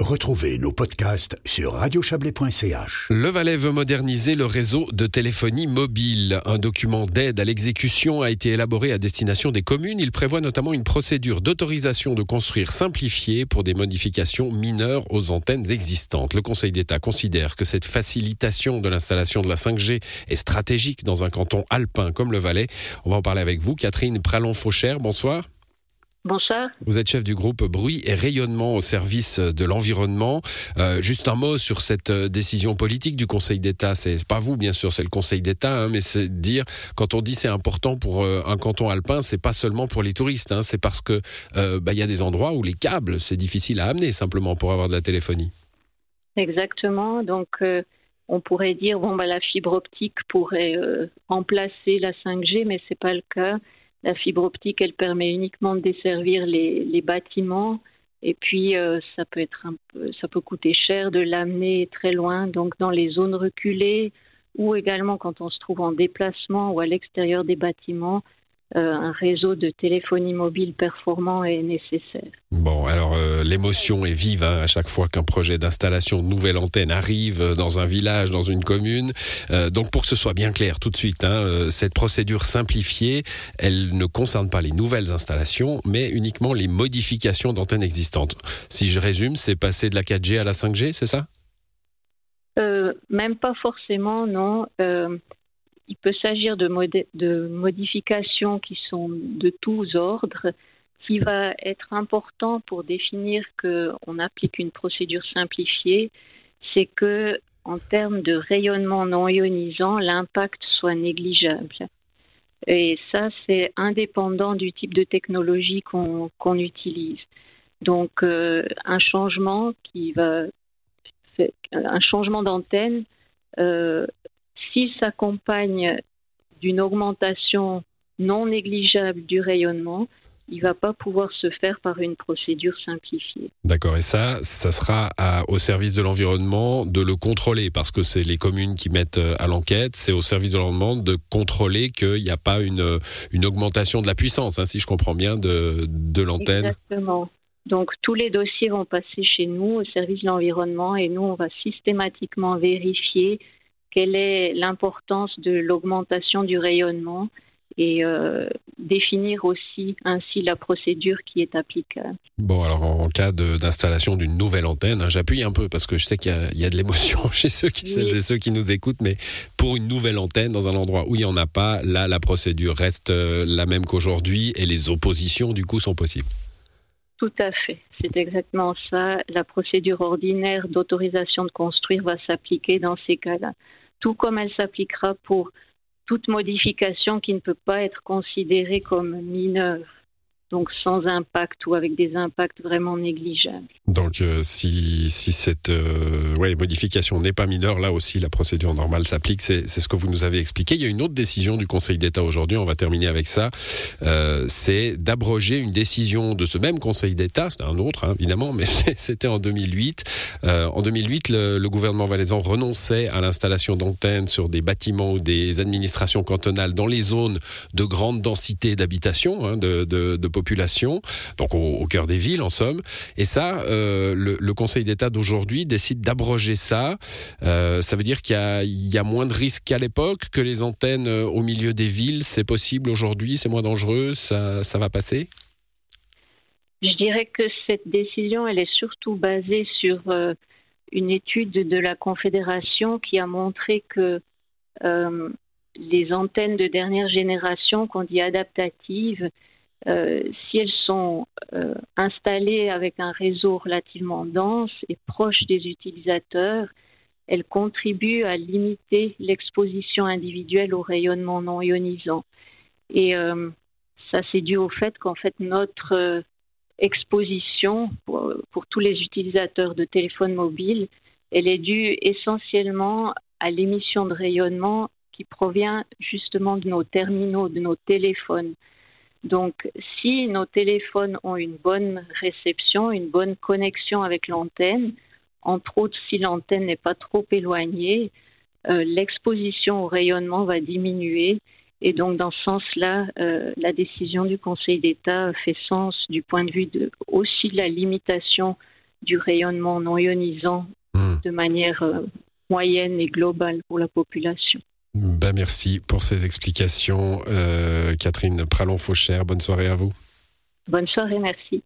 Retrouvez 0.00 0.58
nos 0.58 0.70
podcasts 0.70 1.36
sur 1.44 1.72
radiochablais.ch. 1.74 3.08
Le 3.10 3.28
Valais 3.28 3.56
veut 3.56 3.72
moderniser 3.72 4.36
le 4.36 4.46
réseau 4.46 4.86
de 4.92 5.08
téléphonie 5.08 5.66
mobile. 5.66 6.40
Un 6.46 6.58
document 6.58 7.04
d'aide 7.04 7.40
à 7.40 7.44
l'exécution 7.44 8.22
a 8.22 8.30
été 8.30 8.50
élaboré 8.50 8.92
à 8.92 8.98
destination 8.98 9.50
des 9.50 9.62
communes. 9.62 9.98
Il 9.98 10.12
prévoit 10.12 10.40
notamment 10.40 10.72
une 10.72 10.84
procédure 10.84 11.40
d'autorisation 11.40 12.14
de 12.14 12.22
construire 12.22 12.70
simplifiée 12.70 13.44
pour 13.44 13.64
des 13.64 13.74
modifications 13.74 14.52
mineures 14.52 15.04
aux 15.12 15.32
antennes 15.32 15.68
existantes. 15.68 16.32
Le 16.32 16.42
Conseil 16.42 16.70
d'État 16.70 17.00
considère 17.00 17.56
que 17.56 17.64
cette 17.64 17.84
facilitation 17.84 18.80
de 18.80 18.88
l'installation 18.88 19.42
de 19.42 19.48
la 19.48 19.56
5G 19.56 20.00
est 20.28 20.36
stratégique 20.36 21.02
dans 21.02 21.24
un 21.24 21.28
canton 21.28 21.64
alpin 21.70 22.12
comme 22.12 22.30
le 22.30 22.38
Valais. 22.38 22.68
On 23.04 23.10
va 23.10 23.16
en 23.16 23.22
parler 23.22 23.40
avec 23.40 23.60
vous, 23.60 23.74
Catherine 23.74 24.22
Pralon-Fauchère. 24.22 25.00
Bonsoir. 25.00 25.42
Bonsoir. 26.28 26.68
Vous 26.84 26.98
êtes 26.98 27.08
chef 27.08 27.24
du 27.24 27.34
groupe 27.34 27.64
bruit 27.64 28.02
et 28.04 28.12
rayonnement 28.12 28.74
au 28.74 28.82
service 28.82 29.38
de 29.38 29.64
l'environnement. 29.64 30.42
Euh, 30.76 31.00
juste 31.00 31.26
un 31.26 31.34
mot 31.34 31.56
sur 31.56 31.80
cette 31.80 32.10
euh, 32.10 32.28
décision 32.28 32.74
politique 32.74 33.16
du 33.16 33.26
Conseil 33.26 33.60
d'État. 33.60 33.94
C'est 33.94 34.28
pas 34.28 34.38
vous, 34.38 34.58
bien 34.58 34.74
sûr, 34.74 34.92
c'est 34.92 35.02
le 35.02 35.08
Conseil 35.08 35.40
d'État, 35.40 35.84
hein, 35.84 35.88
mais 35.88 36.02
c'est 36.02 36.28
dire 36.28 36.64
quand 36.96 37.14
on 37.14 37.22
dit 37.22 37.34
c'est 37.34 37.48
important 37.48 37.96
pour 37.96 38.24
euh, 38.24 38.42
un 38.46 38.58
canton 38.58 38.90
alpin, 38.90 39.22
c'est 39.22 39.40
pas 39.40 39.54
seulement 39.54 39.86
pour 39.86 40.02
les 40.02 40.12
touristes. 40.12 40.52
Hein, 40.52 40.60
c'est 40.60 40.76
parce 40.76 41.00
que 41.00 41.22
bah, 41.54 41.94
il 41.94 41.98
y 41.98 42.02
a 42.02 42.06
des 42.06 42.20
endroits 42.20 42.52
où 42.52 42.62
les 42.62 42.74
câbles 42.74 43.20
c'est 43.20 43.38
difficile 43.38 43.80
à 43.80 43.86
amener 43.86 44.12
simplement 44.12 44.54
pour 44.54 44.70
avoir 44.72 44.88
de 44.88 44.92
la 44.92 45.00
téléphonie. 45.00 45.50
Exactement. 46.36 47.22
Donc 47.22 47.48
on 48.28 48.40
pourrait 48.40 48.74
dire 48.74 49.00
bon 49.00 49.16
bah 49.16 49.24
la 49.24 49.40
fibre 49.40 49.72
optique 49.72 50.16
pourrait 50.28 50.74
remplacer 51.28 51.98
la 52.00 52.12
5G, 52.12 52.66
mais 52.66 52.82
c'est 52.86 52.98
pas 52.98 53.14
le 53.14 53.22
cas. 53.34 53.56
La 54.04 54.14
fibre 54.14 54.44
optique, 54.44 54.80
elle 54.80 54.92
permet 54.92 55.32
uniquement 55.32 55.74
de 55.74 55.80
desservir 55.80 56.46
les, 56.46 57.02
bâtiments. 57.02 57.80
Et 58.22 58.34
puis, 58.34 58.76
euh, 58.76 59.00
ça 59.16 59.24
peut 59.24 59.40
être 59.40 59.66
un 59.66 59.74
peu, 59.88 60.12
ça 60.12 60.28
peut 60.28 60.40
coûter 60.40 60.72
cher 60.72 61.10
de 61.10 61.20
l'amener 61.20 61.88
très 61.92 62.12
loin, 62.12 62.46
donc 62.46 62.76
dans 62.78 62.90
les 62.90 63.10
zones 63.10 63.34
reculées, 63.34 64.12
ou 64.56 64.74
également 64.74 65.16
quand 65.18 65.40
on 65.40 65.50
se 65.50 65.58
trouve 65.60 65.80
en 65.80 65.92
déplacement 65.92 66.72
ou 66.72 66.80
à 66.80 66.86
l'extérieur 66.86 67.44
des 67.44 67.56
bâtiments, 67.56 68.22
un 68.74 69.12
réseau 69.12 69.54
de 69.54 69.70
téléphonie 69.70 70.34
mobile 70.34 70.74
performant 70.74 71.42
est 71.42 71.62
nécessaire. 71.62 72.30
Bon, 72.50 72.86
alors 72.86 73.14
euh, 73.14 73.42
l'émotion 73.42 74.04
est 74.04 74.12
vive 74.12 74.44
hein, 74.44 74.60
à 74.62 74.66
chaque 74.66 74.88
fois 74.88 75.08
qu'un 75.08 75.22
projet 75.22 75.56
d'installation 75.56 76.22
de 76.22 76.28
nouvelle 76.28 76.58
antenne 76.58 76.92
arrive 76.92 77.54
dans 77.56 77.78
un 77.78 77.86
village, 77.86 78.30
dans 78.30 78.42
une 78.42 78.62
commune. 78.62 79.12
Euh, 79.50 79.70
donc 79.70 79.90
pour 79.90 80.02
que 80.02 80.08
ce 80.08 80.16
soit 80.16 80.34
bien 80.34 80.52
clair 80.52 80.80
tout 80.80 80.90
de 80.90 80.96
suite, 80.96 81.24
hein, 81.24 81.70
cette 81.70 81.94
procédure 81.94 82.44
simplifiée, 82.44 83.22
elle 83.58 83.96
ne 83.96 84.04
concerne 84.04 84.50
pas 84.50 84.60
les 84.60 84.72
nouvelles 84.72 85.12
installations, 85.12 85.80
mais 85.86 86.10
uniquement 86.10 86.52
les 86.52 86.68
modifications 86.68 87.54
d'antennes 87.54 87.82
existantes. 87.82 88.36
Si 88.68 88.86
je 88.86 89.00
résume, 89.00 89.36
c'est 89.36 89.56
passer 89.56 89.88
de 89.88 89.94
la 89.94 90.02
4G 90.02 90.38
à 90.38 90.44
la 90.44 90.52
5G, 90.52 90.92
c'est 90.92 91.06
ça? 91.06 91.26
Même 93.08 93.36
pas 93.36 93.54
forcément, 93.62 94.26
non 94.26 94.66
il 95.88 95.96
peut 95.96 96.12
s'agir 96.24 96.56
de, 96.56 96.68
modifications 97.48 98.58
qui 98.58 98.78
sont 98.88 99.08
de 99.08 99.50
tous 99.60 99.96
ordres. 99.96 100.52
qui 101.06 101.20
va 101.20 101.54
être 101.62 101.92
important 101.92 102.60
pour 102.60 102.82
définir 102.82 103.44
qu'on 103.60 104.18
applique 104.18 104.58
une 104.58 104.72
procédure 104.72 105.24
simplifiée, 105.32 106.10
c'est 106.74 106.86
que 106.86 107.40
en 107.64 107.78
termes 107.78 108.22
de 108.22 108.34
rayonnement 108.34 109.06
non 109.06 109.28
ionisant, 109.28 109.98
l'impact 109.98 110.60
soit 110.78 110.94
négligeable. 110.94 111.88
Et 112.66 112.98
ça, 113.14 113.28
c'est 113.46 113.72
indépendant 113.76 114.54
du 114.54 114.72
type 114.72 114.92
de 114.92 115.04
technologie 115.04 115.82
qu'on 115.82 116.58
utilise. 116.58 117.20
Donc, 117.82 118.10
euh, 118.22 118.64
un 118.84 118.98
changement 118.98 119.72
qui 119.84 120.12
va, 120.12 120.44
un 121.72 122.00
changement 122.00 122.42
d'antenne 122.42 123.04
euh, 123.58 124.06
s'il 124.72 124.90
s'accompagne 125.00 125.98
d'une 126.60 126.80
augmentation 126.80 127.82
non 128.18 128.46
négligeable 128.46 129.24
du 129.26 129.40
rayonnement, 129.40 130.08
il 130.50 130.58
ne 130.58 130.62
va 130.62 130.74
pas 130.74 130.94
pouvoir 130.94 131.30
se 131.32 131.50
faire 131.50 131.78
par 131.80 131.98
une 131.98 132.16
procédure 132.16 132.72
simplifiée. 132.84 133.50
D'accord, 133.64 133.96
et 133.96 134.02
ça, 134.02 134.38
ça 134.42 134.72
sera 134.72 135.10
au 135.46 135.58
service 135.58 135.94
de 135.94 136.00
l'environnement 136.02 136.86
de 136.86 137.02
le 137.02 137.16
contrôler, 137.16 137.70
parce 137.70 137.90
que 137.90 138.02
c'est 138.02 138.22
les 138.22 138.38
communes 138.38 138.74
qui 138.74 138.88
mettent 138.88 139.18
euh, 139.18 139.34
à 139.38 139.46
l'enquête, 139.46 139.94
c'est 139.94 140.12
au 140.12 140.22
service 140.22 140.50
de 140.50 140.56
l'environnement 140.56 140.96
de 140.96 141.16
contrôler 141.30 141.90
qu'il 141.90 142.22
n'y 142.24 142.30
a 142.30 142.38
pas 142.38 142.62
une, 142.62 142.98
une 143.32 143.44
augmentation 143.44 144.00
de 144.00 144.06
la 144.06 144.14
puissance, 144.14 144.58
hein, 144.58 144.64
si 144.64 144.78
je 144.78 144.86
comprends 144.86 145.14
bien, 145.14 145.36
de, 145.36 145.84
de 145.86 146.22
l'antenne. 146.22 146.64
Exactement. 146.64 147.28
Donc 147.66 147.90
tous 148.00 148.14
les 148.14 148.30
dossiers 148.30 148.70
vont 148.70 148.86
passer 148.86 149.22
chez 149.22 149.46
nous, 149.46 149.80
au 149.80 149.84
service 149.84 150.22
de 150.22 150.28
l'environnement, 150.28 150.96
et 150.96 151.10
nous, 151.10 151.22
on 151.22 151.34
va 151.34 151.48
systématiquement 151.62 152.56
vérifier 152.56 153.38
quelle 153.90 154.14
est 154.14 154.52
l'importance 154.54 155.38
de 155.40 155.52
l'augmentation 155.52 156.44
du 156.44 156.58
rayonnement 156.58 157.28
et 157.78 158.04
euh, 158.04 158.48
définir 158.76 159.44
aussi 159.44 159.96
ainsi 160.04 160.42
la 160.42 160.56
procédure 160.56 161.16
qui 161.24 161.42
est 161.42 161.54
applicable. 161.54 162.16
Bon, 162.36 162.64
alors 162.64 162.82
en 162.82 163.08
cas 163.08 163.30
d'installation 163.30 164.16
d'une 164.16 164.36
nouvelle 164.36 164.66
antenne, 164.66 165.00
hein, 165.00 165.08
j'appuie 165.08 165.44
un 165.44 165.52
peu 165.52 165.68
parce 165.68 165.86
que 165.86 165.96
je 165.96 166.04
sais 166.04 166.16
qu'il 166.16 166.32
y, 166.54 166.64
a 166.64 166.70
de 166.70 166.76
l'émotion 166.76 167.20
chez 167.32 167.48
ceux 167.48 167.68
qui, 167.68 167.88
celles 167.88 168.16
et 168.16 168.20
ceux 168.20 168.36
qui 168.36 168.50
nous 168.50 168.72
écoutent, 168.72 169.00
mais 169.00 169.16
pour 169.56 169.76
une 169.76 169.86
nouvelle 169.86 170.18
antenne 170.18 170.50
dans 170.50 170.66
un 170.66 170.74
endroit 170.74 171.04
où 171.08 171.14
il 171.14 171.18
n'y 171.18 171.24
en 171.24 171.36
a 171.36 171.46
pas, 171.46 171.80
là, 171.84 172.08
la 172.08 172.18
procédure 172.18 172.76
reste 172.76 173.10
euh, 173.10 173.44
la 173.46 173.64
même 173.66 173.86
qu'aujourd'hui 173.86 174.52
et 174.56 174.66
les 174.66 174.90
oppositions, 174.90 175.52
du 175.52 175.64
coup, 175.64 175.78
sont 175.78 175.94
possibles. 175.94 176.28
Tout 177.18 177.32
à 177.40 177.50
fait, 177.50 177.80
c'est 178.00 178.16
exactement 178.16 178.72
ça. 178.72 179.18
La 179.28 179.42
procédure 179.42 180.00
ordinaire 180.00 180.68
d'autorisation 180.68 181.44
de 181.44 181.50
construire 181.50 182.04
va 182.04 182.16
s'appliquer 182.26 182.78
dans 182.78 182.96
ces 183.06 183.16
cas-là, 183.16 183.54
tout 183.98 184.14
comme 184.14 184.38
elle 184.38 184.52
s'appliquera 184.54 185.14
pour 185.24 185.50
toute 186.06 186.28
modification 186.28 187.18
qui 187.18 187.34
ne 187.34 187.40
peut 187.40 187.58
pas 187.66 187.82
être 187.82 188.02
considérée 188.04 188.80
comme 188.80 189.20
mineure 189.20 189.97
donc 190.50 190.70
sans 190.82 191.06
impact 191.06 191.66
ou 191.66 191.74
avec 191.74 191.94
des 191.94 192.16
impacts 192.16 192.62
vraiment 192.62 192.96
négligeables. 192.96 193.66
Donc 193.86 194.20
euh, 194.20 194.40
si, 194.42 195.10
si 195.10 195.32
cette 195.32 195.68
euh, 195.68 196.34
ouais, 196.36 196.54
modification 196.54 197.20
n'est 197.20 197.32
pas 197.32 197.46
mineure, 197.46 197.78
là 197.78 197.92
aussi 197.92 198.18
la 198.18 198.30
procédure 198.30 198.74
normale 198.74 199.06
s'applique, 199.06 199.42
c'est 199.42 199.66
ce 199.66 199.88
que 199.88 199.96
vous 199.96 200.08
nous 200.08 200.24
avez 200.24 200.38
expliqué. 200.38 200.74
Il 200.74 200.82
y 200.82 200.84
a 200.86 200.88
une 200.88 201.02
autre 201.02 201.14
décision 201.14 201.56
du 201.56 201.66
Conseil 201.66 201.98
d'État 201.98 202.22
aujourd'hui, 202.22 202.56
on 202.56 202.64
va 202.64 202.76
terminer 202.76 203.08
avec 203.08 203.26
ça, 203.26 203.50
euh, 204.02 204.44
c'est 204.48 204.96
d'abroger 204.96 205.58
une 205.58 205.70
décision 205.70 206.34
de 206.34 206.46
ce 206.46 206.56
même 206.58 206.78
Conseil 206.78 207.14
d'État, 207.14 207.50
c'est 207.50 207.62
un 207.62 207.78
autre 207.78 208.04
hein, 208.04 208.14
évidemment, 208.18 208.52
mais 208.52 208.64
c'était 208.96 209.28
en 209.28 209.38
2008. 209.38 210.04
en 210.44 210.82
2008, 210.82 211.28
le, 211.28 211.58
le, 211.58 211.68
gouvernement 211.68 212.06
valaisan 212.06 212.38
renonçait 212.40 213.08
à 213.08 213.20
l'installation 213.20 213.76
d'antennes 213.76 214.28
sur 214.28 214.48
des 214.48 214.62
bâtiments 214.62 215.12
ou 215.12 215.20
des 215.20 215.60
administrations 215.60 216.24
cantonales 216.24 216.72
dans 216.72 216.86
les 216.86 217.02
zones 217.02 217.38
de 217.74 217.84
grande 217.84 218.22
densité 218.22 218.76
d'habitation, 218.76 219.46
hein, 219.46 219.56
de, 219.56 219.84
de, 219.84 220.16
de 220.16 220.28
donc 221.36 221.54
au, 221.54 221.86
cœur 221.86 222.06
des 222.06 222.16
villes 222.16 222.42
en 222.42 222.50
somme. 222.50 222.80
Et 223.16 223.24
ça, 223.24 223.60
euh, 223.62 224.14
le, 224.14 224.54
Conseil 224.54 224.82
d'État 224.82 225.08
d'aujourd'hui 225.08 225.66
décide 225.66 226.00
d'abroger 226.00 226.56
ça. 226.56 226.98
Euh, 227.42 227.80
ça 227.80 227.96
veut 227.96 228.02
dire 228.02 228.22
qu'il 228.22 228.36
y, 228.36 228.98
a 228.98 229.04
moins 229.04 229.26
de 229.26 229.32
risques 229.32 229.64
qu'à 229.64 229.78
l'époque, 229.78 230.30
que 230.32 230.40
les 230.40 230.62
antennes 230.62 231.06
euh, 231.06 231.24
au 231.24 231.42
milieu 231.42 231.72
des 231.72 231.86
villes, 231.86 232.24
c'est 232.24 232.44
possible 232.44 232.90
aujourd'hui, 232.90 233.36
c'est 233.36 233.48
moins 233.48 233.62
dangereux, 233.62 234.14
ça 234.14 234.78
va 234.78 234.88
passer? 234.88 235.28
Je 236.82 236.94
dirais 236.96 237.26
que 237.26 237.44
cette 237.68 237.86
décision, 237.86 238.48
elle 238.48 238.58
est 238.58 238.72
surtout 238.72 239.14
basée 239.14 239.66
sur 239.80 240.00
une 240.92 241.10
étude 241.10 241.50
de 241.50 241.76
la 241.76 241.94
Confédération 241.94 242.98
qui 242.98 243.18
a 243.18 243.26
montré 243.26 243.84
que 243.88 244.20
les 245.78 246.12
antennes 246.12 246.56
de 246.56 246.66
dernière 246.66 247.08
génération, 247.08 247.86
qu'on 247.86 248.04
dit 248.04 248.20
adaptatives, 248.20 249.30
euh, 249.86 250.22
si 250.50 250.58
elles 250.58 250.72
sont 250.86 251.26
euh, 251.52 251.74
installées 251.96 252.68
avec 252.68 252.94
un 252.98 253.12
réseau 253.12 253.58
relativement 253.58 254.24
dense 254.24 254.72
et 254.88 254.98
proche 255.06 255.44
des 255.46 255.66
utilisateurs, 255.68 256.68
elles 257.28 257.44
contribuent 257.44 258.24
à 258.24 258.36
limiter 258.36 259.14
l'exposition 259.18 260.06
individuelle 260.06 260.74
au 260.74 260.82
rayonnement 260.82 261.42
non 261.42 261.62
ionisant. 261.62 262.24
Et 262.90 263.14
euh, 263.14 263.50
ça, 264.12 264.20
c'est 264.32 264.40
dû 264.40 264.56
au 264.56 264.68
fait 264.68 264.96
qu'en 264.98 265.14
fait, 265.14 265.34
notre 265.38 266.22
exposition 266.78 267.90
pour, 268.06 268.32
pour, 268.50 268.66
tous 268.66 268.80
les 268.80 269.00
utilisateurs 269.02 269.74
de 269.74 269.84
téléphones 269.84 270.34
mobiles, 270.34 270.88
elle 271.30 271.50
est 271.50 271.58
due 271.58 271.96
essentiellement 272.00 273.14
à 273.40 273.50
l'émission 273.50 274.06
de 274.06 274.14
rayonnement 274.14 274.88
qui 275.12 275.24
provient 275.24 275.84
justement 276.00 276.56
de 276.56 276.68
nos 276.68 276.84
terminaux, 276.84 277.48
de 277.48 277.60
nos 277.60 277.76
téléphones. 277.76 278.54
Donc, 279.24 279.68
si 280.00 280.28
nos 280.28 280.46
téléphones 280.46 281.18
ont 281.22 281.36
une 281.36 281.56
bonne 281.56 282.06
réception, 282.20 282.90
une 282.90 283.08
bonne 283.08 283.36
connexion 283.36 284.02
avec 284.02 284.28
l'antenne, 284.28 284.92
entre 285.42 285.78
autres 285.78 285.98
si 286.08 286.18
l'antenne 286.18 286.66
n'est 286.66 286.76
pas 286.76 286.94
trop 286.94 287.26
éloignée, 287.30 288.10
euh, 288.68 288.84
l'exposition 288.84 289.84
au 289.84 289.86
rayonnement 289.86 290.44
va 290.44 290.60
diminuer. 290.60 291.38
Et 291.80 291.92
donc, 291.92 292.16
dans 292.16 292.30
ce 292.30 292.42
sens-là, 292.42 293.06
euh, 293.18 293.52
la 293.56 293.72
décision 293.72 294.24
du 294.24 294.38
Conseil 294.38 294.80
d'État 294.80 295.32
fait 295.44 295.56
sens 295.68 295.96
du 296.08 296.22
point 296.22 296.44
de 296.44 296.50
vue 296.50 296.66
de, 296.66 296.90
aussi 297.06 297.48
de 297.48 297.56
la 297.56 297.68
limitation 297.68 298.56
du 299.02 299.16
rayonnement 299.16 299.80
non 299.80 299.96
ionisant 299.96 300.66
Hmm. 300.94 301.16
de 301.24 301.30
manière 301.30 301.82
euh, 301.82 302.06
moyenne 302.50 302.98
et 302.98 303.06
globale 303.06 303.60
pour 303.68 303.78
la 303.78 303.88
population. 303.88 304.60
Merci 305.32 305.80
pour 305.86 306.02
ces 306.02 306.24
explications, 306.24 307.22
euh, 307.28 307.94
Catherine 307.96 308.44
Pralon-Fauchère. 308.46 309.24
Bonne 309.24 309.40
soirée 309.40 309.68
à 309.68 309.74
vous. 309.74 309.92
Bonne 310.68 310.86
soirée, 310.86 311.18
merci. 311.18 311.62